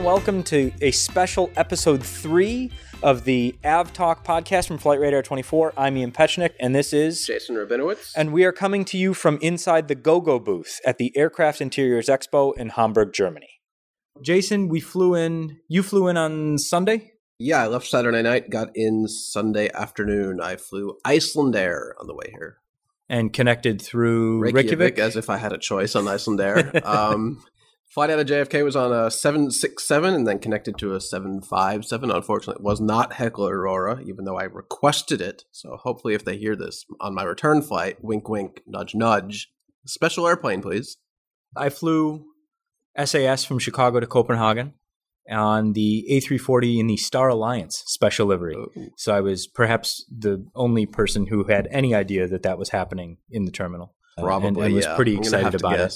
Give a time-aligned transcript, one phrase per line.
[0.00, 2.70] and welcome to a special episode three
[3.02, 5.74] of the Av Talk podcast from Flight Radar 24.
[5.76, 8.12] I'm Ian Petchenik, and this is Jason Rabinowitz.
[8.16, 12.06] And we are coming to you from inside the GoGo booth at the Aircraft Interiors
[12.06, 13.60] Expo in Hamburg, Germany.
[14.22, 15.58] Jason, we flew in.
[15.68, 17.12] You flew in on Sunday?
[17.38, 20.40] Yeah, I left Saturday night, got in Sunday afternoon.
[20.40, 22.56] I flew Iceland Air on the way here.
[23.10, 24.98] And connected through Reykjavik, Reykjavik?
[24.98, 26.86] as if I had a choice on Icelandair.
[26.86, 27.42] um,
[27.90, 32.10] flight out of JFK was on a 767 and then connected to a 757.
[32.10, 35.44] Unfortunately, it was not Hekla Aurora, even though I requested it.
[35.50, 39.50] So hopefully, if they hear this on my return flight, wink, wink, nudge, nudge.
[39.86, 40.98] Special airplane, please.
[41.56, 42.24] I flew
[43.02, 44.74] SAS from Chicago to Copenhagen
[45.28, 48.54] on the A340 in the Star Alliance special livery.
[48.54, 48.90] Ooh.
[48.96, 53.18] So I was perhaps the only person who had any idea that that was happening
[53.30, 53.94] in the terminal.
[54.18, 55.94] Uh, Probably, and, and was pretty excited about it.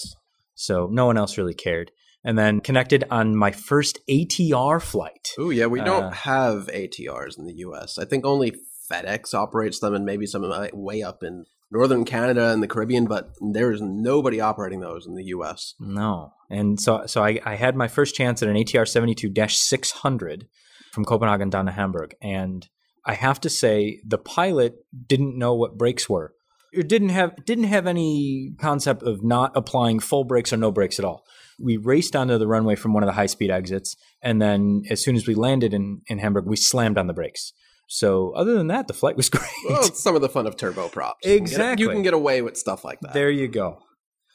[0.55, 1.91] So no one else really cared.
[2.27, 5.29] And then connected on my first ATR flight.
[5.39, 7.99] Oh, yeah, we Uh, don't have ATRs in the U.S.
[7.99, 8.55] I think only
[8.91, 13.05] FedEx operates them, and maybe some way up in northern Canada and the Caribbean.
[13.07, 15.75] But there is nobody operating those in the U.S.
[15.79, 16.33] No.
[16.49, 20.47] And so so I, I had my first chance at an ATR 72 600
[20.93, 22.15] from Copenhagen down to Hamburg.
[22.23, 22.67] And
[23.05, 26.33] I have to say, the pilot didn't know what brakes were.
[26.77, 30.99] It didn't have didn't have any concept of not applying full brakes or no brakes
[30.99, 31.25] at all.
[31.61, 35.03] We raced onto the runway from one of the high speed exits, and then as
[35.03, 37.53] soon as we landed in, in Hamburg, we slammed on the brakes.
[37.89, 39.51] So other than that, the flight was great.
[39.69, 41.13] Well, it's some of the fun of turboprops.
[41.23, 41.85] You can get- Exactly.
[41.85, 43.13] you can get away with stuff like that.
[43.15, 43.79] There you go.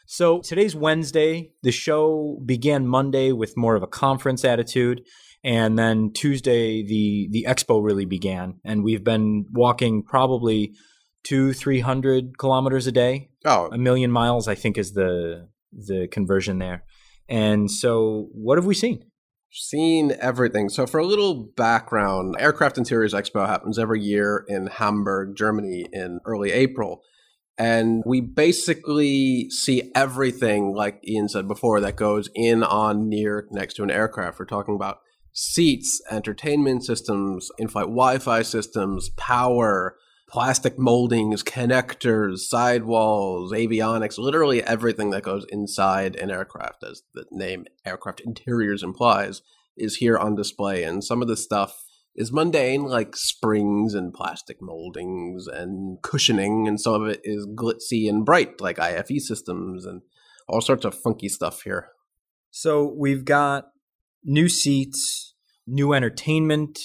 [0.08, 1.52] So today's Wednesday.
[1.64, 5.02] The show began Monday with more of a conference attitude.
[5.44, 8.60] And then Tuesday, the, the expo really began.
[8.66, 10.74] And we've been walking probably
[11.24, 13.30] two, 300 kilometers a day.
[13.46, 16.84] oh, A million miles, I think, is the, the conversion there.
[17.28, 19.06] And so, what have we seen?
[19.52, 20.70] seen everything.
[20.70, 26.20] So, for a little background, Aircraft Interiors Expo happens every year in Hamburg, Germany, in
[26.26, 27.02] early April.
[27.58, 33.74] And we basically see everything, like Ian said before, that goes in, on, near, next
[33.76, 34.40] to an aircraft.
[34.40, 35.00] We're talking about
[35.34, 39.98] seats, entertainment systems, in flight Wi Fi systems, power,
[40.30, 47.66] plastic moldings, connectors, sidewalls, avionics, literally everything that goes inside an aircraft, as the name
[47.86, 49.42] aircraft interiors implies,
[49.76, 50.84] is here on display.
[50.84, 51.84] And some of the stuff
[52.16, 58.08] is mundane, like springs and plastic moldings and cushioning, and some of it is glitzy
[58.08, 60.02] and bright, like IFE systems and
[60.48, 61.90] all sorts of funky stuff here.
[62.52, 63.70] So, we've got
[64.24, 65.34] new seats,
[65.66, 66.80] new entertainment,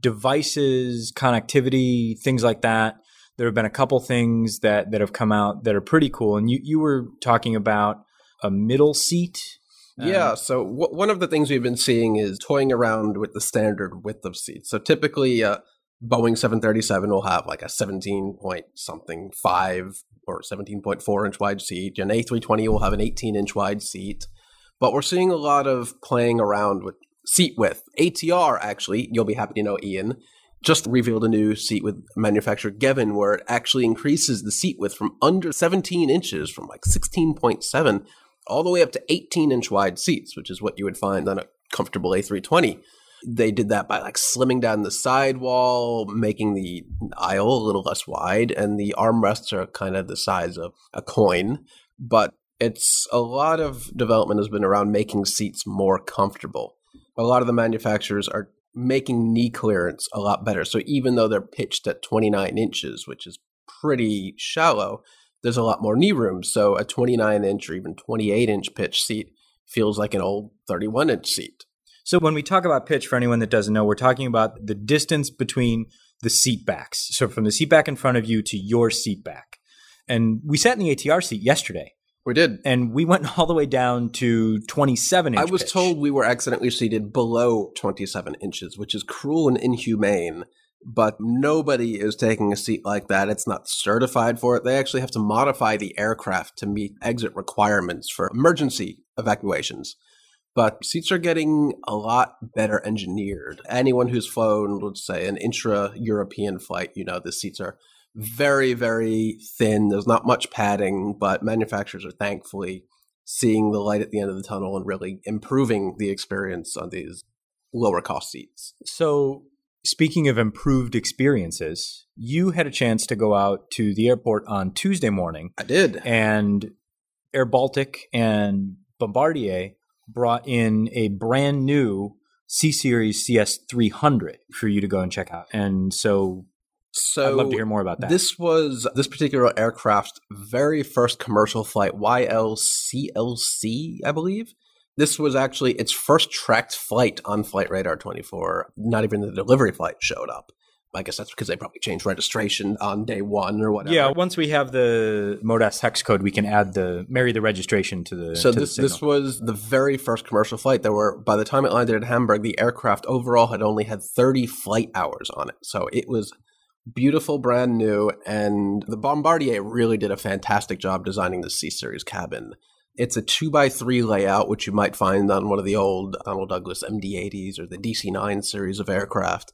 [0.00, 2.96] devices, connectivity, things like that.
[3.36, 6.36] There have been a couple things that, that have come out that are pretty cool.
[6.36, 7.98] And you, you were talking about
[8.42, 9.38] a middle seat.
[9.96, 13.32] Yeah, Um, so w- one of the things we've been seeing is toying around with
[13.32, 14.70] the standard width of seats.
[14.70, 15.58] So typically, uh,
[16.02, 21.98] Boeing 737 will have like a 17 point something 5 or 17.4 inch wide seat.
[21.98, 24.26] An A320 will have an 18 inch wide seat.
[24.80, 26.94] But we're seeing a lot of playing around with
[27.28, 27.82] seat width.
[27.98, 30.16] ATR, actually, you'll be happy to know, Ian,
[30.62, 34.94] just revealed a new seat with manufacturer Geven where it actually increases the seat width
[34.94, 38.04] from under 17 inches, from like 16.7
[38.46, 41.28] all the way up to 18 inch wide seats, which is what you would find
[41.28, 42.80] on a comfortable A320.
[43.26, 46.84] They did that by like slimming down the sidewall, making the
[47.16, 51.02] aisle a little less wide, and the armrests are kind of the size of a
[51.02, 51.64] coin.
[51.98, 56.77] But it's a lot of development has been around making seats more comfortable.
[57.18, 60.64] A lot of the manufacturers are making knee clearance a lot better.
[60.64, 63.38] So even though they're pitched at 29 inches, which is
[63.80, 65.02] pretty shallow,
[65.42, 66.42] there's a lot more knee room.
[66.42, 69.32] So a 29 inch or even 28 inch pitch seat
[69.66, 71.64] feels like an old 31 inch seat.
[72.04, 74.74] So when we talk about pitch, for anyone that doesn't know, we're talking about the
[74.74, 75.86] distance between
[76.22, 77.08] the seat backs.
[77.10, 79.58] So from the seat back in front of you to your seat back.
[80.08, 81.92] And we sat in the ATR seat yesterday,
[82.28, 82.58] We did.
[82.66, 85.40] and we went all the way down to 27 inch.
[85.40, 85.72] I was pitch.
[85.72, 90.44] told we were accidentally seated below 27 inches, which is cruel and inhumane.
[90.84, 93.30] But nobody is taking a seat like that.
[93.30, 94.62] It's not certified for it.
[94.62, 99.96] They actually have to modify the aircraft to meet exit requirements for emergency evacuations.
[100.54, 103.62] But seats are getting a lot better engineered.
[103.70, 107.78] Anyone who's flown, let's say, an intra European flight, you know, the seats are
[108.14, 109.88] very, very thin.
[109.88, 112.84] There's not much padding, but manufacturers are thankfully
[113.24, 116.88] seeing the light at the end of the tunnel and really improving the experience on
[116.90, 117.24] these
[117.74, 118.74] lower cost seats.
[118.84, 119.42] So,
[119.84, 124.72] speaking of improved experiences, you had a chance to go out to the airport on
[124.72, 126.00] Tuesday morning, I did.
[126.04, 126.72] and
[127.34, 129.72] Air Baltic and Bombardier
[130.08, 132.16] brought in a brand new
[132.46, 135.46] C Series CS 300 for you to go and check out.
[135.52, 136.46] And so,
[137.00, 138.10] So I'd love to hear more about that.
[138.10, 144.54] This was this particular aircraft's very first commercial flight, YLCLC, I believe.
[144.96, 148.72] This was actually its first tracked flight on Flight Radar 24.
[148.76, 150.50] Not even the delivery flight showed up.
[150.94, 153.94] I guess that's because they probably changed registration on day one or whatever.
[153.94, 157.42] yeah, once we have the Mode S hex code, we can add the marry the
[157.42, 158.36] registration to the.
[158.36, 160.82] So to the this this was the very first commercial flight.
[160.82, 164.02] There were by the time it landed at Hamburg, the aircraft overall had only had
[164.02, 165.56] 30 flight hours on it.
[165.62, 166.32] So it was
[166.94, 172.04] beautiful, brand new, and the Bombardier really did a fantastic job designing the C series
[172.04, 172.54] cabin.
[172.96, 176.16] It's a two by three layout, which you might find on one of the old
[176.26, 179.52] McDonnell Douglas MD-80s or the DC-9 series of aircraft.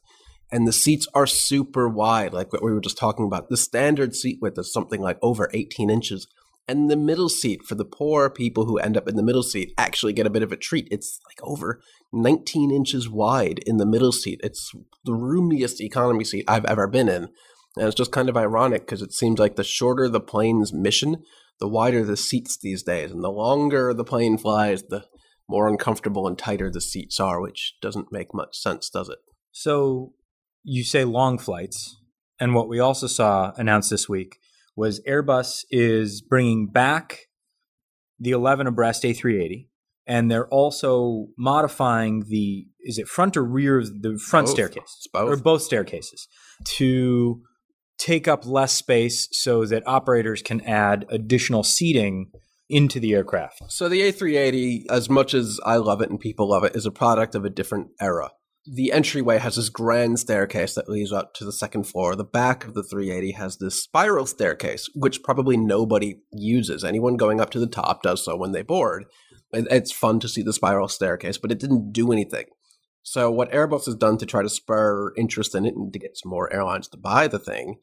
[0.51, 3.49] And the seats are super wide, like what we were just talking about.
[3.49, 6.27] The standard seat width is something like over 18 inches.
[6.67, 9.73] And the middle seat, for the poor people who end up in the middle seat,
[9.77, 10.87] actually get a bit of a treat.
[10.89, 11.81] It's like over
[12.15, 14.39] 19 inches wide in the middle seat.
[14.43, 14.71] It's
[15.03, 17.29] the roomiest economy seat I've ever been in.
[17.77, 21.23] And it's just kind of ironic because it seems like the shorter the plane's mission,
[21.59, 23.11] the wider the seats these days.
[23.11, 25.05] And the longer the plane flies, the
[25.49, 29.19] more uncomfortable and tighter the seats are, which doesn't make much sense, does it?
[29.51, 30.13] So
[30.63, 31.97] you say long flights,
[32.39, 34.37] and what we also saw announced this week
[34.75, 37.19] was Airbus is bringing back
[38.19, 39.67] the 11 abreast A380,
[40.07, 44.53] and they're also modifying the is it front or rear the front Both.
[44.53, 45.29] staircase both.
[45.29, 46.27] or both staircases
[46.77, 47.41] to
[47.97, 52.31] take up less space so that operators can add additional seating
[52.69, 53.61] into the aircraft.
[53.69, 56.91] So the A380, as much as I love it and people love it, is a
[56.91, 58.31] product of a different era.
[58.67, 62.15] The entryway has this grand staircase that leads up to the second floor.
[62.15, 66.83] The back of the 380 has this spiral staircase, which probably nobody uses.
[66.83, 69.05] Anyone going up to the top does so when they board.
[69.55, 72.45] It- It's fun to see the spiral staircase, but it didn't do anything.
[73.03, 76.17] So what Airbus has done to try to spur interest in it and to get
[76.17, 77.75] some more airlines to buy the thing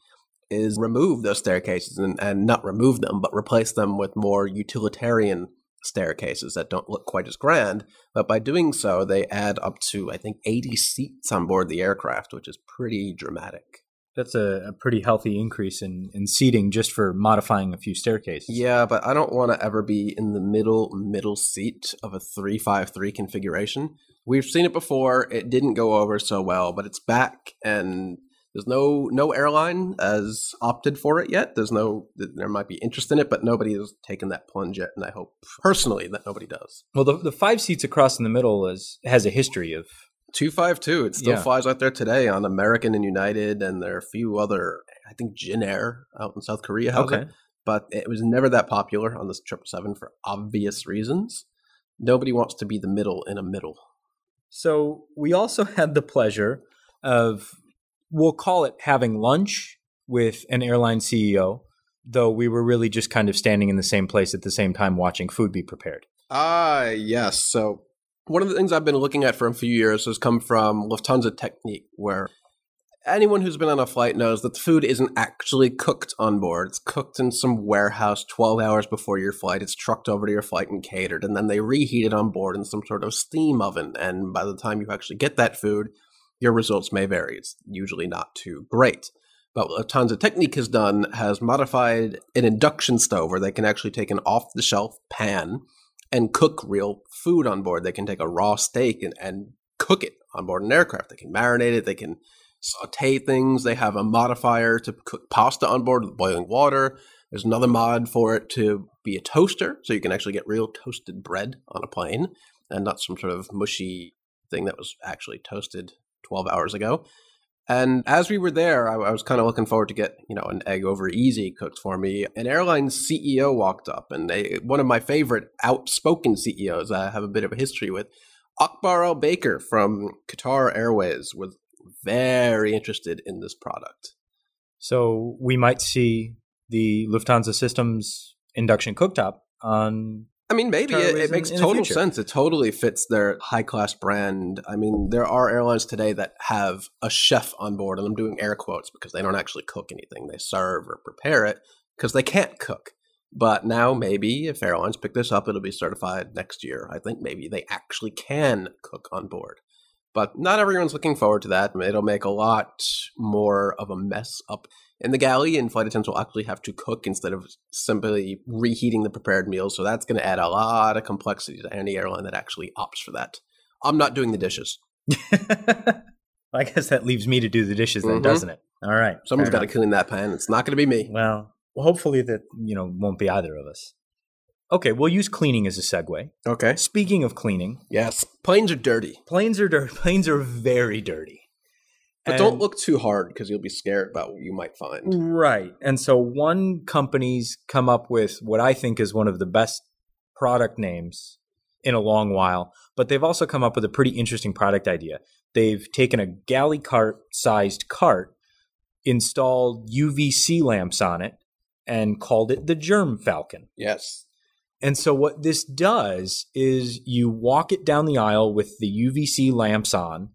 [0.51, 5.47] is remove those staircases and, and not remove them, but replace them with more utilitarian
[5.85, 7.85] staircases that don't look quite as grand.
[8.15, 11.81] But by doing so, they add up to, I think, 80 seats on board the
[11.83, 13.82] aircraft, which is pretty dramatic.
[14.17, 18.49] That's a, a pretty healthy increase in, in seating just for modifying a few staircases.
[18.49, 22.21] Yeah, but I don't want to ever be in the middle, middle seat of a
[22.21, 23.97] 353 configuration.
[24.25, 25.29] We've seen it before.
[25.31, 28.19] It didn't go over so well, but it's back and
[28.55, 31.55] there's no no airline has opted for it yet.
[31.55, 34.91] There's no there might be interest in it, but nobody has taken that plunge yet,
[34.95, 36.85] and I hope personally that nobody does.
[36.95, 39.87] Well, the, the five seats across in the middle is has a history of
[40.33, 41.43] 252, it still Yeah.
[41.43, 45.15] flies out there today on American and United, and there are a few other, I
[45.15, 47.29] think Jin Air out in South Korea has it.
[47.65, 51.47] But it was never that popular on this 777 for obvious reasons.
[51.99, 53.77] Nobody wants to be the middle in a middle.
[54.49, 56.63] So we also had the pleasure
[57.05, 57.53] of,
[58.11, 61.61] we'll call it having lunch with an airline CEO,
[62.05, 64.73] though we were really just kind of standing in the same place at the same
[64.73, 66.07] time watching food be prepared.
[66.31, 67.45] Ah, yes.
[67.49, 67.83] So
[68.27, 70.89] one of the things I've been looking at for a few years has come from
[70.89, 72.29] Lufthansa Technik, where
[73.05, 76.69] anyone who's been on a flight knows that the food isn't actually cooked on board.
[76.69, 79.63] It's cooked in some warehouse 12 hours before your flight.
[79.63, 82.57] It's trucked over to your flight and catered, and then they reheat it on board
[82.57, 83.95] in some sort of steam oven.
[83.99, 85.89] And by the time you actually get that food,
[86.39, 87.39] your results may vary.
[87.39, 89.11] It's usually not too great.
[89.55, 93.91] But what Lufthansa Technik has done has modified an induction stove where they can actually
[93.91, 95.61] take an off the shelf pan
[96.13, 97.83] and cook real food on board.
[97.83, 101.09] They can take a raw steak and, and cook it on board an aircraft.
[101.09, 101.85] They can marinate it.
[101.85, 102.19] They can
[102.61, 103.65] saute things.
[103.65, 106.99] They have a modifier to cook pasta on board with boiling water.
[107.31, 110.69] There's another mod for it to be a toaster, so you can actually get real
[110.69, 112.29] toasted bread on a plane
[112.71, 114.15] and not some sort of mushy
[114.51, 115.93] thing that was actually toasted
[116.25, 117.05] 12 hours ago.
[117.73, 120.37] And as we were there, I, I was kind of looking forward to get you
[120.37, 122.27] know an egg over easy cooked for me.
[122.37, 127.23] An airline CEO walked up, and they, one of my favorite outspoken CEOs I have
[127.23, 128.09] a bit of a history with,
[128.61, 131.57] Akbar Al Baker from Qatar Airways, was
[132.05, 134.13] very interested in this product.
[134.79, 136.35] So we might see
[136.69, 140.27] the Lufthansa Systems induction cooktop on.
[140.53, 142.19] I mean, maybe it, it makes in- in total sense.
[142.19, 144.61] It totally fits their high class brand.
[144.69, 148.41] I mean, there are airlines today that have a chef on board, and I'm doing
[148.41, 150.27] air quotes because they don't actually cook anything.
[150.29, 151.59] They serve or prepare it
[151.97, 152.91] because they can't cook.
[153.33, 156.87] But now, maybe if airlines pick this up, it'll be certified next year.
[156.93, 159.61] I think maybe they actually can cook on board.
[160.15, 161.73] But not everyone's looking forward to that.
[161.83, 162.83] It'll make a lot
[163.17, 164.67] more of a mess up
[165.01, 169.03] in the galley, and flight attendants will actually have to cook instead of simply reheating
[169.03, 169.75] the prepared meals.
[169.75, 172.99] So that's going to add a lot of complexity to any airline that actually opts
[173.05, 173.39] for that.
[173.83, 174.79] I'm not doing the dishes.
[176.55, 178.23] I guess that leaves me to do the dishes then, Mhm.
[178.23, 178.61] doesn't it?
[178.85, 179.17] All right.
[179.25, 180.33] Someone's got to clean that pan.
[180.33, 181.09] It's not going to be me.
[181.11, 183.95] Well, hopefully that, you know, won't be either of us.
[184.73, 186.31] Okay, we'll use cleaning as a segue.
[186.47, 186.75] Okay.
[186.77, 188.25] Speaking of cleaning, Yes.
[188.43, 189.95] Planes are dirty, planes are dirty.
[189.95, 191.43] Planes are very dirty.
[192.25, 195.03] but And- don't look too hard because you'll be scared about what you might find.
[195.35, 195.75] Right.
[195.83, 199.83] And so one company's come up with what I think is one of the best
[200.35, 201.39] product names
[201.85, 205.19] in a long while, but they've also come up with a pretty interesting product idea.
[205.53, 208.35] They've taken a galley cart sized cart,
[209.05, 211.35] installed UVC lamps on it,
[211.87, 213.69] and called it the Germ Falcon.
[213.77, 214.25] Yes.
[214.83, 219.53] And so what this does is you walk it down the aisle with the UVC
[219.53, 220.31] lamps on,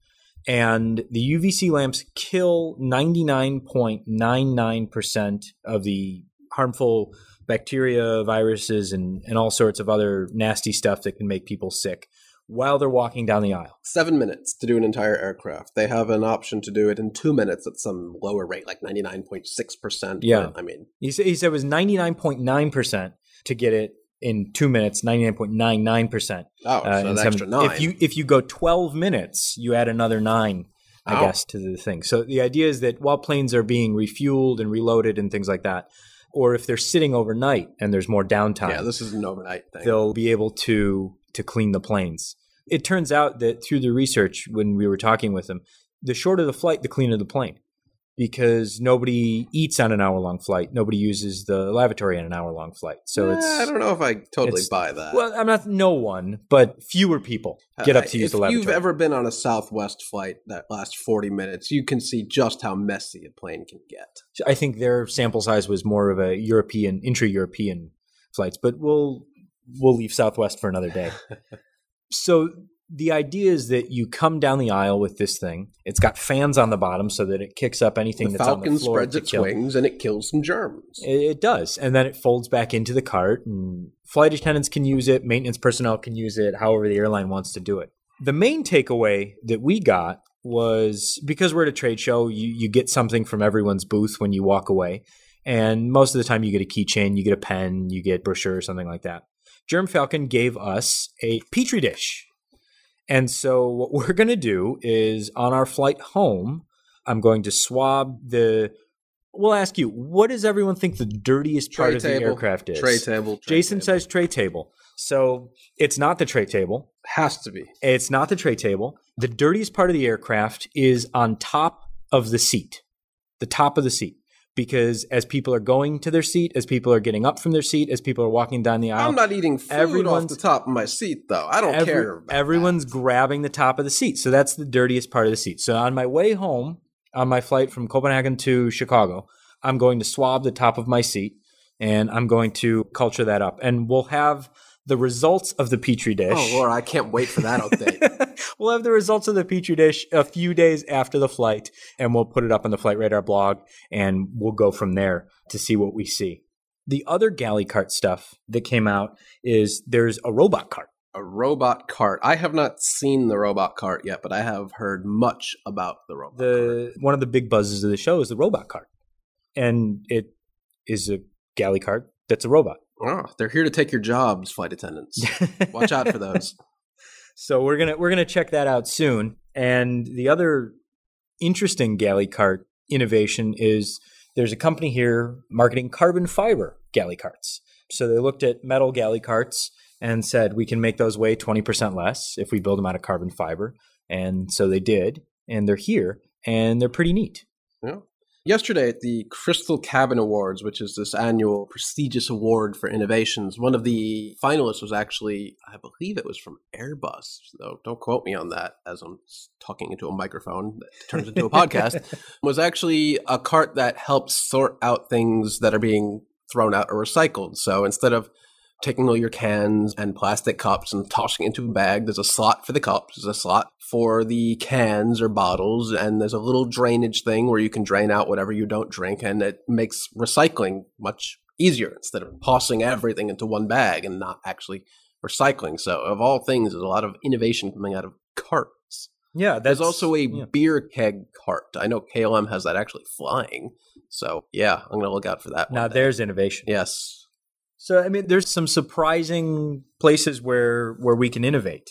[0.47, 6.23] and the UVC lamps kill 99.99% of the
[6.53, 7.13] harmful
[7.45, 12.07] bacteria, viruses, and, and all sorts of other nasty stuff that can make people sick
[12.45, 13.77] while they're walking down the aisle.
[13.83, 15.75] Seven minutes to do an entire aircraft.
[15.75, 18.79] They have an option to do it in two minutes at some lower rate, like
[18.79, 20.19] 99.6%.
[20.21, 20.51] Yeah.
[20.55, 23.11] I mean, He said, he said it was 99.9%
[23.43, 26.45] to get it in two minutes, 99.99%.
[26.65, 27.71] oh, Uh, so an extra nine.
[27.71, 30.65] If you if you go 12 minutes, you add another nine,
[31.05, 31.19] I Oh.
[31.21, 32.03] guess, to the thing.
[32.03, 35.63] So the idea is that while planes are being refueled and reloaded and things like
[35.63, 35.87] that,
[36.33, 39.83] or if they're sitting overnight and there's more downtime, yeah, this is an overnight thing.
[39.85, 42.35] they'll be able to to clean the planes.
[42.65, 45.61] It turns out that through the research, when we were talking with them,
[46.01, 47.59] the shorter the flight, the cleaner the plane,
[48.17, 50.73] because nobody eats on an hour long flight.
[50.73, 52.97] Nobody uses the lavatory on an hour long flight.
[53.05, 55.13] So it's I don't know if I totally buy that.
[55.13, 58.61] well, I'm not no one, but fewer people get up to Uh, use the lavatory.
[58.61, 62.23] If you've ever been on a Southwest flight that lasts 40 minutes, you can see
[62.23, 64.17] just how messy a plane can get.
[64.47, 67.91] I think their sample size was more of a European, intra-European
[68.35, 69.25] flights, but we'll
[69.79, 71.11] we'll leave Southwest for another day.
[72.11, 72.49] so
[72.89, 75.71] the idea is that you come down the aisle with this thing.
[75.83, 78.59] It's got fans on the bottom so that it kicks up anything The that's on
[78.61, 79.41] the floor The Falcon spreads its kill.
[79.41, 80.99] wings and it kills some germs.
[81.03, 83.45] It, it does, and then it folds back into the cart.
[83.45, 85.23] And flight attendants can use it.
[85.25, 86.55] Maintenance personnel can use it.
[86.59, 87.91] However, the airline wants to do it.
[88.21, 92.69] The main takeaway that we got was because we're at a trade show, you, you
[92.69, 95.03] get something from everyone's booth when you walk away.
[95.45, 98.23] And most of the time, you get a keychain, you get a pen, you get
[98.23, 99.23] brochure, or something like that.
[99.69, 102.26] Germ Falcon gave us a petri dish.
[103.09, 106.63] And so, what we're going to do is on our flight home,
[107.05, 108.71] I'm going to swab the.
[109.33, 112.79] We'll ask you, what does everyone think the dirtiest part Tray of the aircraft is?
[112.79, 113.37] Tray table.
[113.37, 113.85] tray Jason table.
[113.85, 114.71] says tray table.
[114.95, 116.91] So it's not the tray table.
[117.05, 117.65] has to be.
[117.83, 118.97] It's not the tray table.
[119.17, 122.81] The dirtiest part of the aircraft is on top of the seat,
[123.39, 124.17] the top of the seat.
[124.57, 127.61] Because as people are going to their seat, as people are getting up from their
[127.61, 130.63] seat, as people are walking down the aisle, I'm not eating food off the top
[130.63, 131.47] of my seat, though.
[131.49, 132.17] I don't every- care.
[132.17, 132.91] About everyone's that.
[132.91, 134.17] grabbing the top of the seat.
[134.17, 135.61] So that's the dirtiest part of the seat.
[135.61, 136.79] So on my way home,
[137.13, 139.27] on my flight from Copenhagen to Chicago,
[139.61, 141.35] I'm going to swab the top of my seat
[141.79, 143.59] and I'm going to culture that up.
[143.61, 144.49] And we'll have
[144.87, 146.37] the results of the Petri oh, dish.
[146.37, 148.39] Oh, Lord, I can't wait for that update.
[148.57, 152.15] we'll have the results of the Petri dish a few days after the flight, and
[152.15, 153.59] we'll put it up on the Flight Radar blog,
[153.91, 156.41] and we'll go from there to see what we see.
[156.87, 160.89] The other galley cart stuff that came out is there's a robot cart.
[161.13, 162.19] a robot cart.
[162.23, 166.15] I have not seen the robot cart yet, but I have heard much about the
[166.15, 166.49] robot cart.
[166.49, 168.87] The one of the big buzzes of the show is the robot cart,
[169.53, 170.33] and it
[170.85, 171.19] is a
[171.55, 172.77] galley cart that's a robot.
[173.01, 175.23] Oh, they're here to take your jobs, flight attendants.
[175.71, 176.55] Watch out for those.
[177.39, 179.35] So we're gonna we're gonna check that out soon.
[179.53, 180.73] And the other
[181.39, 183.99] interesting galley cart innovation is
[184.35, 187.61] there's a company here marketing carbon fiber galley carts.
[187.91, 189.69] So they looked at metal galley carts
[190.01, 193.03] and said we can make those weigh 20% less if we build them out of
[193.03, 193.75] carbon fiber.
[194.09, 197.45] And so they did, and they're here, and they're pretty neat.
[197.83, 197.97] Yeah.
[198.47, 203.75] Yesterday at the Crystal Cabin Awards, which is this annual prestigious award for innovations, one
[203.75, 208.33] of the finalists was actually, I believe it was from Airbus, though don't quote me
[208.33, 209.19] on that as I'm
[209.59, 214.47] talking into a microphone that turns into a podcast, was actually a cart that helps
[214.49, 217.57] sort out things that are being thrown out or recycled.
[217.57, 218.29] So instead of
[218.81, 222.05] taking all your cans and plastic cups and tossing it into a bag.
[222.05, 226.19] There's a slot for the cups, there's a slot for the cans or bottles, and
[226.19, 229.41] there's a little drainage thing where you can drain out whatever you don't drink, and
[229.41, 234.83] it makes recycling much easier instead of tossing everything into one bag and not actually
[235.25, 235.79] recycling.
[235.79, 239.09] So, of all things, there's a lot of innovation coming out of carts.
[239.33, 240.45] Yeah, There's also a yeah.
[240.45, 241.65] beer keg cart.
[241.75, 243.71] I know KLM has that actually flying.
[244.09, 245.69] So yeah, I'm gonna look out for that.
[245.71, 246.65] now there's innovation.
[246.67, 247.27] yes,
[247.77, 251.89] So I mean, there's some surprising places where where we can innovate,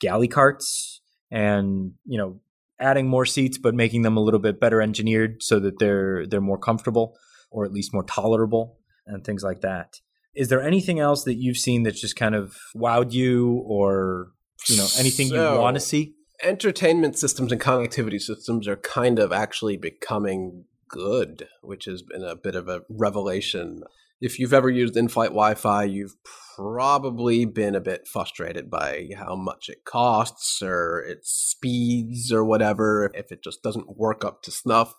[0.00, 1.00] galley carts,
[1.32, 2.40] and you know,
[2.78, 6.40] adding more seats but making them a little bit better engineered so that they're they're
[6.40, 7.16] more comfortable
[7.50, 9.96] or at least more tolerable and things like that.
[10.34, 14.28] Is there anything else that you've seen that's just kind of wowed you, or
[14.68, 16.14] you know, anything you want to see?
[16.42, 22.36] entertainment systems and connectivity systems are kind of actually becoming good, which has been a
[22.36, 23.82] bit of a revelation.
[24.24, 26.14] If you've ever used in-flight Wi-Fi, you've
[26.54, 33.10] probably been a bit frustrated by how much it costs or its speeds or whatever
[33.14, 34.94] if it just doesn't work up to snuff.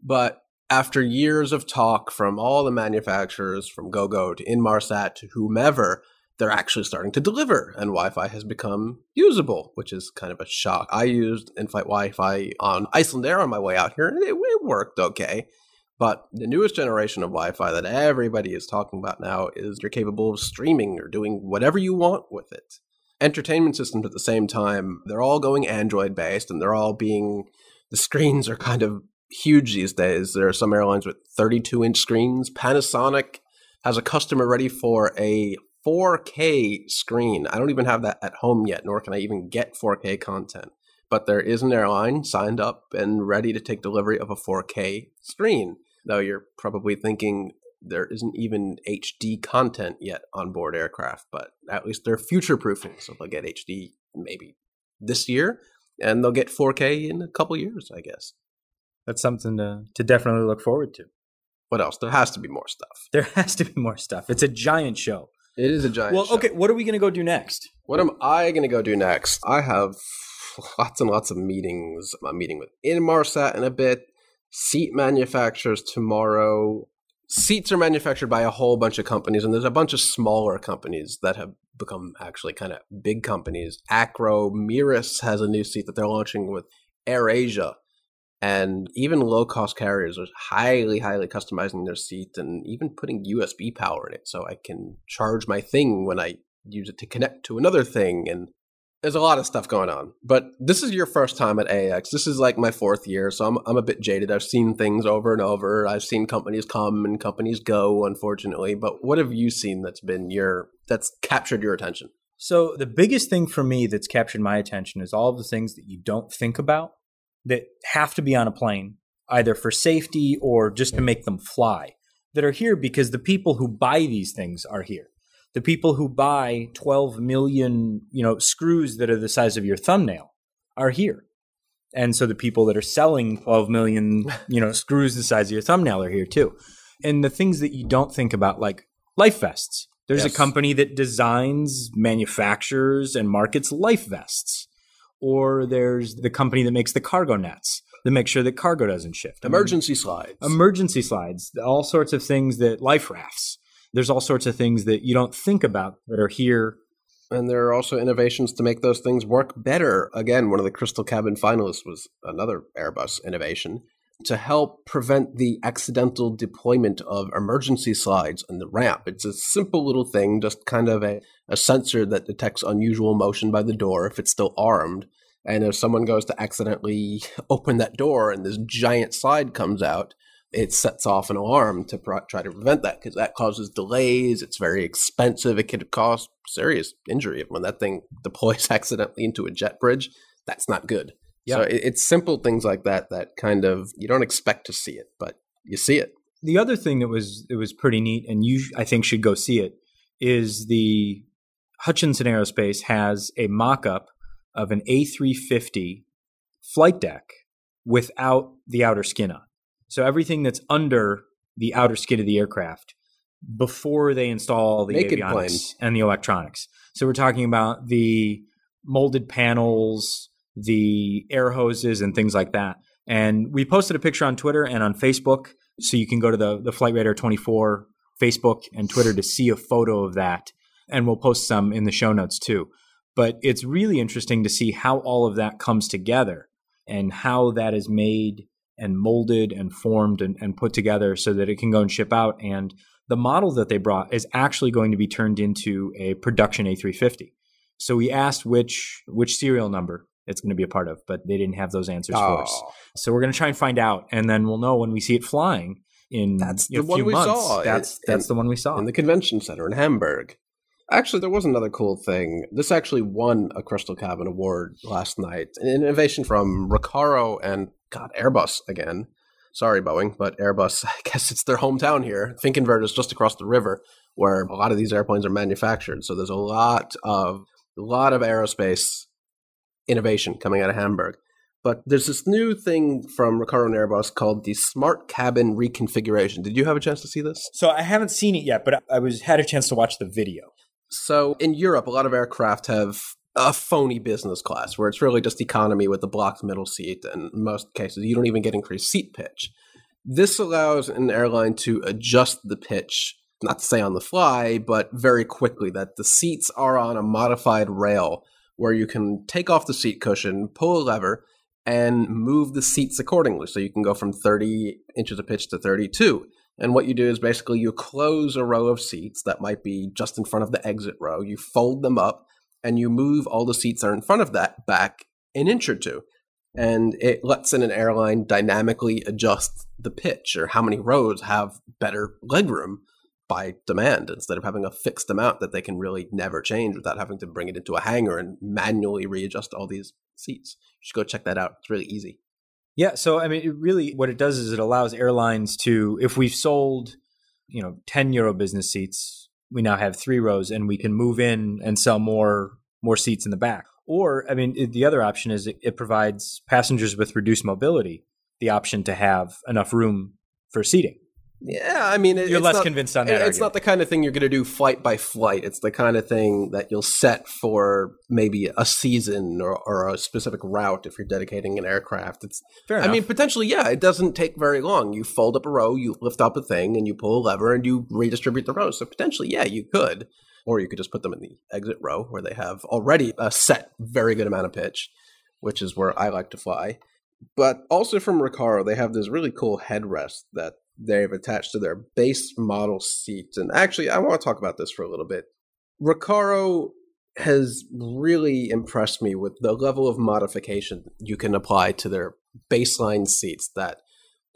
[0.00, 6.04] But after years of talk from all the manufacturers, from GoGo to Inmarsat to whomever,
[6.38, 10.46] they're actually starting to deliver, and Wi-Fi has become usable, which is kind of a
[10.46, 10.86] shock.
[10.92, 14.64] I used in-flight Wi-Fi on Iceland Air on my way out here, and it, it
[14.64, 15.48] worked okay.
[15.98, 20.32] But the newest generation of Wi-Fi that everybody is talking about now is you're capable
[20.32, 22.74] of streaming or doing whatever you want with it.
[23.20, 27.44] Entertainment systems at the same time, they're all going Android based, and they're all being
[27.90, 30.34] the screens are kind of huge these days.
[30.34, 32.50] There are some airlines with 32 inch screens.
[32.50, 33.40] Panasonic
[33.84, 37.46] has a customer ready for a 4K screen.
[37.48, 40.72] I don't even have that at home yet, nor can I even get 4K content.
[41.10, 45.08] But there is an airline signed up and ready to take delivery of a 4K
[45.22, 45.76] screen.
[46.08, 51.86] Though you're probably thinking there isn't even HD content yet on board aircraft, but at
[51.86, 52.94] least they're future proofing.
[52.98, 54.56] So they'll get HD maybe
[55.00, 55.60] this year,
[56.02, 58.32] and they'll get 4K in a couple years, I guess.
[59.06, 61.04] That's something to to definitely look forward to.
[61.68, 61.98] What else?
[61.98, 63.08] There has to be more stuff.
[63.12, 64.28] There has to be more stuff.
[64.28, 65.30] It's a giant show.
[65.56, 66.14] It is a giant.
[66.14, 66.34] Well, show.
[66.36, 67.68] okay, what are we going to go do next?
[67.84, 69.40] What am I going to go do next?
[69.46, 69.96] I have
[70.78, 72.12] lots and lots of meetings.
[72.26, 74.06] I'm meeting with Inmarsat in a bit,
[74.50, 76.88] seat manufacturers tomorrow.
[77.28, 80.58] Seats are manufactured by a whole bunch of companies, and there's a bunch of smaller
[80.58, 83.80] companies that have become actually kind of big companies.
[83.90, 86.64] Acro, Mirus has a new seat that they're launching with
[87.06, 87.74] AirAsia.
[88.40, 93.74] And even low cost carriers are highly, highly customizing their seat and even putting USB
[93.74, 97.44] power in it so I can charge my thing when I use it to connect
[97.46, 98.28] to another thing.
[98.28, 98.48] And
[99.02, 100.12] there's a lot of stuff going on.
[100.24, 102.10] But this is your first time at AX.
[102.10, 104.30] This is like my fourth year, so I'm, I'm a bit jaded.
[104.30, 105.86] I've seen things over and over.
[105.86, 108.74] I've seen companies come and companies go, unfortunately.
[108.74, 112.10] But what have you seen that's been your, that's captured your attention?
[112.36, 115.74] So the biggest thing for me that's captured my attention is all of the things
[115.74, 116.92] that you don't think about
[117.44, 118.96] that have to be on a plane,
[119.28, 121.94] either for safety or just to make them fly,
[122.34, 125.08] that are here because the people who buy these things are here.
[125.58, 129.76] The people who buy 12 million, you know, screws that are the size of your
[129.76, 130.32] thumbnail
[130.76, 131.24] are here.
[131.92, 135.52] And so the people that are selling 12 million, you know, screws the size of
[135.54, 136.56] your thumbnail are here too.
[137.02, 139.88] And the things that you don't think about, like life vests.
[140.06, 140.32] There's Yes.
[140.32, 144.68] a company that designs, manufactures, and markets life vests.
[145.20, 149.16] Or there's the company that makes the cargo nets that make sure that cargo doesn't
[149.16, 149.44] shift.
[149.44, 150.34] I mean, Emergency slides.
[150.40, 153.58] emergency slides, all sorts of things that life rafts.
[153.92, 156.76] There's all sorts of things that you don't think about that are here.
[157.30, 160.10] And there are also innovations to make those things work better.
[160.14, 163.82] Again, one of the Crystal Cabin finalists was another Airbus innovation
[164.24, 169.02] to help prevent the accidental deployment of emergency slides in the ramp.
[169.06, 173.50] It's a simple little thing, just kind of a, a sensor that detects unusual motion
[173.50, 175.06] by the door if it's still armed.
[175.44, 180.14] And if someone goes to accidentally open that door and this giant slide comes out,
[180.52, 184.42] it sets off an alarm to pro- try to prevent that because that causes delays.
[184.42, 185.58] It's very expensive.
[185.58, 190.10] It could cause serious injury when that thing deploys accidentally into a jet bridge.
[190.46, 191.12] That's not good.
[191.48, 191.66] So Yeah.
[191.66, 195.06] it, it's simple things like that that kind of you don't expect to see it,
[195.18, 196.12] but you see it.
[196.42, 199.34] The other thing that was it was pretty neat, and you I think should go
[199.34, 199.74] see it,
[200.20, 201.24] is the
[201.80, 204.06] Hutchinson Aerospace has a mock-up
[204.54, 206.04] of an A350
[206.74, 207.24] flight deck
[207.84, 209.42] without the outer skin on.
[209.88, 211.22] So everything that's under
[211.56, 212.94] the outer skin of the aircraft
[213.56, 216.68] before they install the Naked avionics and the electronics.
[216.94, 218.42] So we're talking about the
[218.84, 222.76] molded panels, the air hoses, and things like that.
[223.06, 225.48] And we posted a picture on Twitter and on Facebook,
[225.80, 227.86] so you can go to the the Flight Radar 24
[228.20, 230.52] Facebook and Twitter to see a photo of that.
[230.88, 232.68] And we'll post some in the show notes too.
[233.14, 236.48] But it's really interesting to see how all of that comes together
[236.86, 238.46] and how that is made
[238.78, 242.12] and molded and formed and, and put together so that it can go and ship
[242.12, 242.40] out.
[242.42, 242.72] And
[243.08, 247.32] the model that they brought is actually going to be turned into a production A350.
[247.76, 251.20] So we asked which which serial number it's going to be a part of, but
[251.26, 252.36] they didn't have those answers Oh.
[252.36, 252.62] for us.
[252.64, 252.70] Oh.
[252.96, 255.14] So we're going to try and find out, and then we'll know when we see
[255.16, 257.26] it flying in That's the a one few we months.
[257.46, 257.62] saw.
[257.62, 258.76] That's It- that's in- the one we saw.
[258.78, 260.36] in the convention center in Hamburg.
[260.90, 262.44] Actually, there was another cool thing.
[262.50, 265.48] This actually won a Crystal Cabin Award last night.
[265.58, 269.06] An innovation from Recaro and, God, Airbus again.
[269.52, 272.36] Sorry, Boeing, but Airbus, I guess it's their hometown here.
[272.44, 273.82] Finkenwerder is just across the river
[274.14, 276.04] where a lot of these airplanes are manufactured.
[276.04, 277.44] So there's a lot of
[277.78, 279.06] a lot of aerospace
[279.86, 281.16] innovation coming out of Hamburg.
[281.64, 286.42] But there's this new thing from Recaro and Airbus called the Smart Cabin Reconfiguration.
[286.42, 287.48] Did you have a chance to see this?
[287.52, 290.06] so I haven't seen it yet, but I was had a chance to watch the
[290.06, 290.52] video.
[290.90, 293.00] So in Europe, a lot of aircraft have
[293.38, 297.04] a phony business class where it's really just economy with the blocked middle seat.
[297.04, 299.52] And in most cases, you don't even get increased seat pitch.
[300.04, 304.90] This allows an airline to adjust the pitch, not to say on the fly, but
[304.92, 308.24] very quickly, that the seats are on a modified rail
[308.56, 311.24] where you can take off the seat cushion, pull a lever,
[311.64, 313.46] and move the seats accordingly.
[313.46, 316.26] So you can go from 30 inches of pitch to 32.
[316.58, 319.90] And what you do is basically you close a row of seats that might be
[319.94, 322.26] just in front of the exit row, you fold them up,
[322.62, 325.68] and you move all the seats that are in front of that back an inch
[325.68, 326.02] or two.
[326.56, 331.60] And it lets in an airline dynamically adjust the pitch or how many rows have
[331.78, 332.78] better legroom
[333.28, 336.98] by demand instead of having a fixed amount that they can really never change without
[336.98, 340.56] having to bring it into a hangar and manually readjust all these seats.
[340.60, 341.56] You should go check that out.
[341.60, 342.18] It's really easy.
[342.74, 346.16] Yeah, so I mean, it really, what it does is it allows airlines to, if
[346.16, 346.96] we've sold,
[347.46, 351.18] you know, ten euro business seats, we now have three rows, and we can move
[351.18, 353.66] in and sell more more seats in the back.
[353.86, 358.04] Or, I mean, the other option is it, it provides passengers with reduced mobility
[358.38, 360.14] the option to have enough room
[360.50, 360.98] for seating.
[361.40, 363.22] Yeah, I mean, it, You're it's less not- convinced on that.
[363.28, 365.44] It's not the kind of thing you're going to do flight by flight.
[365.44, 369.96] It's the kind of thing that you'll set for maybe a season or, or a
[369.98, 372.24] specific route if you're dedicating an aircraft.
[372.24, 374.92] It's, Fair I mean, potentially, yeah, it doesn't take very long.
[374.92, 377.54] You fold up a row, you lift up a thing, and you pull a lever
[377.54, 378.78] and you redistribute the rows.
[378.78, 380.08] So potentially, yeah, you could.
[380.46, 383.30] Or you could just put them in the exit row where they have already a
[383.30, 384.88] set, very good amount of pitch,
[385.40, 386.78] which is where I like to fly.
[387.36, 391.74] But also from Recaro, they have this really cool headrest that they've attached to their
[391.74, 393.30] base model seat.
[393.36, 395.24] And actually, I want to talk about this for a little bit.
[395.80, 396.70] Recaro
[397.16, 402.14] has really impressed me with the level of modification you can apply to their
[402.50, 403.78] baseline seats that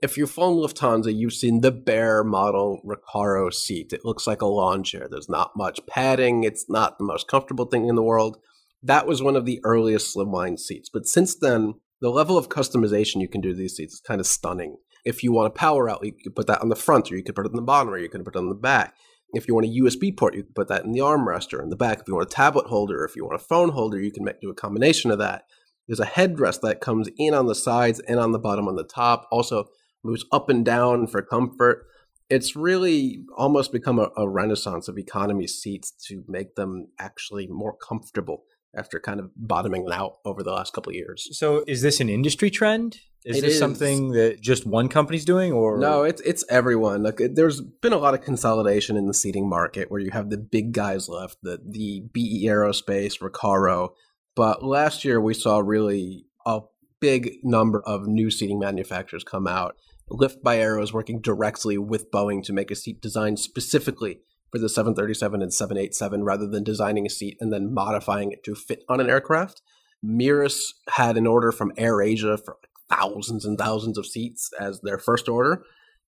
[0.03, 3.93] if you've flown Lufthansa, you've seen the bare model Recaro seat.
[3.93, 5.07] It looks like a lawn chair.
[5.09, 6.43] There's not much padding.
[6.43, 8.39] It's not the most comfortable thing in the world.
[8.83, 10.91] That was one of the earliest slimline seats.
[10.93, 14.21] But since then, the level of customization you can do to these seats is kind
[14.21, 14.77] of stunning.
[15.05, 17.23] If you want a power outlet, you could put that on the front, or you
[17.23, 18.95] could put it on the bottom, or you could put it on the back.
[19.35, 21.71] If you want a USB port, you can put that in the armrest or in
[21.71, 22.01] the back.
[22.01, 24.41] If you want a tablet holder, if you want a phone holder, you can make,
[24.41, 25.47] do a combination of that.
[25.89, 28.85] There's a headrest that comes in on the sides and on the bottom on the
[28.85, 29.27] top.
[29.33, 29.69] Also
[30.05, 31.87] moves up and down for comfort.
[32.29, 37.75] It's really almost become a, a renaissance of economy seats to make them actually more
[37.77, 41.29] comfortable after kind of bottoming out over the last couple of years.
[41.39, 43.01] so, is this an industry trend?
[43.25, 43.59] Is It this is.
[43.59, 47.05] something that just one company's doing, or No, it's it's everyone.
[47.05, 50.39] Like there's been a lot of consolidation in the seating market where you have the
[50.39, 53.91] big guys left, the the BE Aerospace, Recaro.
[54.35, 56.63] But last year we saw really a
[57.01, 59.77] big number of new seating manufacturers come out.
[60.09, 64.21] Lift by Aero is working directly with Boeing to make a seat designed specifically
[64.53, 68.55] for the 737 and 787 rather than designing a seat and then modifying it to
[68.55, 69.63] fit on an aircraft.
[70.05, 75.29] Mirus had an order from AirAsia for thousands and thousands of seats as their first
[75.29, 75.65] order.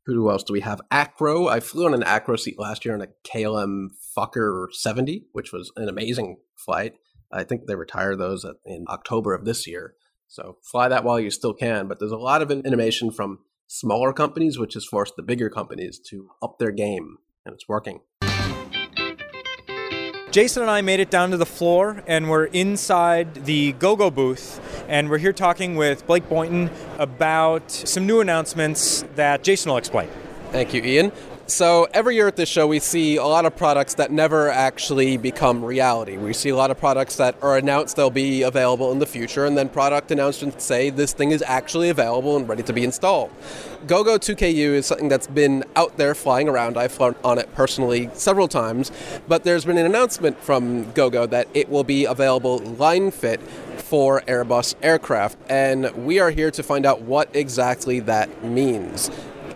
[0.07, 0.83] Who else do we have?
[0.91, 1.49] Acro.
[1.49, 5.73] I flew on an Acro seat last year on a KLM Fokker 70, which was
[5.77, 6.95] an amazing flight.
[7.33, 9.95] I think they retire those in October of this year.
[10.29, 11.89] So fly that while you still can.
[11.89, 15.99] But there's a lot of innovation from smaller companies, which has forced the bigger companies
[16.11, 18.01] to up their game, and it's working.
[20.35, 24.61] Jason and I made it down to the floor, and we're inside the GoGo booth,
[24.89, 30.09] and we're here talking with Blake Boynton about some new announcements that Jason will explain.
[30.51, 31.13] Thank you, Ian.
[31.47, 35.19] So every year at this show, we see a lot of products that never actually
[35.19, 36.17] become reality.
[36.17, 39.45] We see a lot of products that are announced they'll be available in the future,
[39.45, 43.31] and then product announcements say this thing is actually available and ready to be installed.
[43.87, 46.79] GoGo 2KU is something that's been out there flying around.
[46.79, 48.91] I've flown on it personally several times,
[49.29, 54.23] but there's been an announcement from GoGo that it will be available line fit for
[54.23, 59.11] Airbus aircraft, and we are here to find out what exactly that means.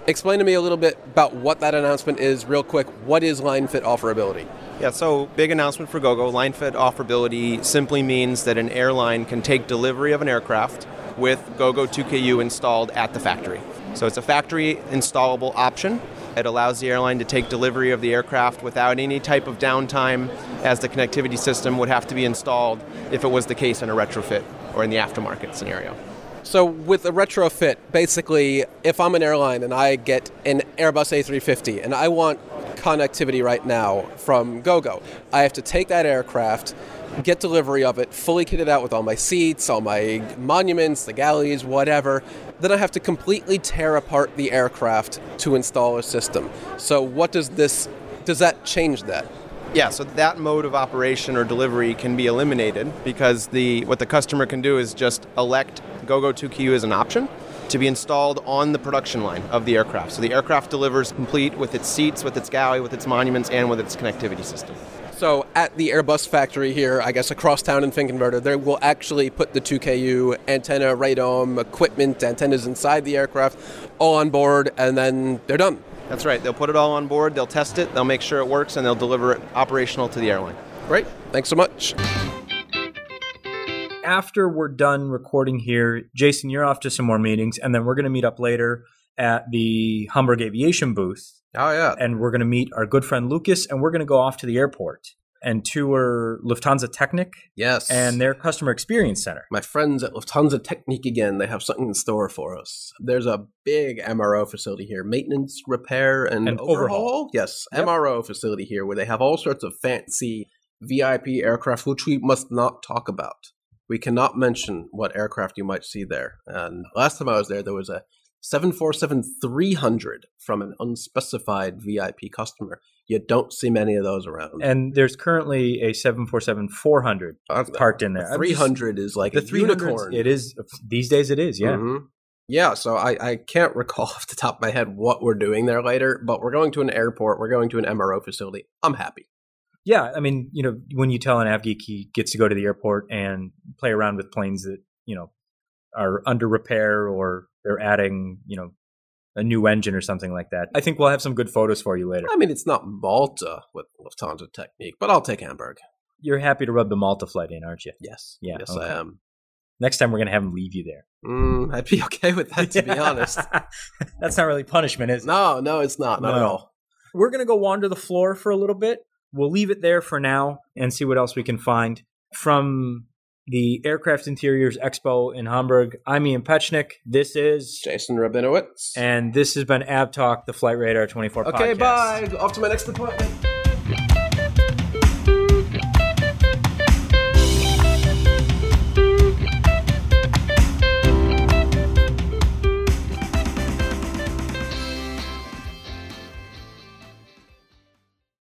[0.08, 2.86] Explain to me a little bit about what that announcement is, real quick.
[3.04, 4.48] What is line fit offerability?
[4.80, 6.30] Yeah, so big announcement for GoGo.
[6.30, 10.86] Line fit offerability simply means that an airline can take delivery of an aircraft
[11.18, 13.60] with GoGo 2KU installed at the factory.
[13.92, 16.00] So it's a factory installable option.
[16.38, 20.30] It allows the airline to take delivery of the aircraft without any type of downtime,
[20.62, 23.90] as the connectivity system would have to be installed if it was the case in
[23.90, 24.42] a retrofit
[24.74, 25.94] or in the aftermarket scenario.
[26.42, 31.84] So with a retrofit, basically, if I'm an airline and I get an Airbus A350
[31.84, 32.38] and I want
[32.76, 36.74] connectivity right now from GoGo, I have to take that aircraft,
[37.22, 41.12] get delivery of it, fully kitted out with all my seats, all my monuments, the
[41.12, 42.22] galleys, whatever.
[42.60, 46.50] Then I have to completely tear apart the aircraft to install a system.
[46.76, 47.88] So what does this
[48.24, 49.26] does that change that?
[49.74, 54.06] Yeah, so that mode of operation or delivery can be eliminated because the what the
[54.06, 57.28] customer can do is just elect GoGo 2KU as an option
[57.68, 60.12] to be installed on the production line of the aircraft.
[60.12, 63.68] So the aircraft delivers complete with its seats, with its galley, with its monuments, and
[63.68, 64.74] with its connectivity system.
[65.18, 69.28] So at the Airbus factory here, I guess across town in Finkenwerder, they will actually
[69.30, 73.58] put the 2KU antenna, radome, equipment, antennas inside the aircraft,
[73.98, 75.82] all on board, and then they're done.
[76.08, 76.42] That's right.
[76.42, 78.86] They'll put it all on board, they'll test it, they'll make sure it works, and
[78.86, 80.56] they'll deliver it operational to the airline.
[80.86, 81.06] Great.
[81.32, 81.94] Thanks so much.
[84.08, 87.94] After we're done recording here, Jason, you're off to some more meetings, and then we're
[87.94, 88.84] going to meet up later
[89.18, 91.42] at the Hamburg Aviation booth.
[91.54, 91.94] Oh, yeah.
[92.00, 94.38] And we're going to meet our good friend Lucas, and we're going to go off
[94.38, 95.08] to the airport
[95.42, 97.90] and tour Lufthansa Technik Yes.
[97.90, 99.44] and their customer experience center.
[99.50, 102.90] my friends at Lufthansa Technik again, they have something in store for us.
[102.98, 106.76] There's a big MRO facility here, maintenance, repair, and, And overhaul.
[106.78, 107.30] overhaul.
[107.34, 107.84] Yes, Yep.
[107.84, 110.48] MRO facility here where they have all sorts of fancy
[110.80, 113.50] VIP aircraft, which we must not talk about.
[113.88, 116.38] We cannot mention what aircraft you might see there.
[116.46, 118.02] And last time I was there, there was a
[118.40, 122.80] 747 300 from an unspecified VIP customer.
[123.06, 124.62] You don't see many of those around.
[124.62, 128.30] And there's currently a 747 400 Uh, parked in there.
[128.32, 130.14] I'm just- 300 is like the a 300 unicorn.
[130.14, 130.54] It is
[130.86, 131.30] these days.
[131.30, 131.76] It is, yeah.
[131.76, 132.06] Mhm.
[132.50, 135.66] Yeah, so I, I can't recall off the top of my head what we're doing
[135.66, 138.66] there later, but we're going to an airport, we're going to an MRO facility.
[138.82, 139.28] I'm happy.
[139.88, 142.54] Yeah, I mean, you know, when you tell an AvGeek he gets to go to
[142.54, 145.30] the airport and play around with planes that you know
[145.96, 148.72] are under repair or they're adding, you know,
[149.34, 150.68] a new engine or something like that.
[150.74, 152.26] I think we'll have some good photos for you later.
[152.30, 155.78] I mean, it's not Malta with Lufthansa Technik, but I'll take Hamburg.
[156.20, 157.92] You're happy to rub the Malta flight in, aren't you?
[157.98, 158.36] Yes.
[158.42, 158.84] Yeah, Yes, okay.
[158.84, 159.20] I am.
[159.80, 161.06] Next time we're gonna have him leave you there.
[161.24, 163.40] Mm, I'd be okay with that, to be honest.
[164.20, 165.28] That's not really punishment, is it?
[165.28, 166.20] No, no, it's not.
[166.20, 166.74] Not at all.
[167.14, 169.00] We're going to go wander the floor for a little bit.
[169.32, 172.02] We'll leave it there for now and see what else we can find.
[172.34, 173.06] From
[173.46, 176.92] the Aircraft Interiors Expo in Hamburg, I'm Ian Petchenik.
[177.06, 178.92] This is, Jason Rabinowitz.
[178.96, 181.78] and this has been Av Talk, the Flight Radar 24 okay, podcast.
[181.78, 182.38] bye.
[182.38, 183.47] Off to my next appointment.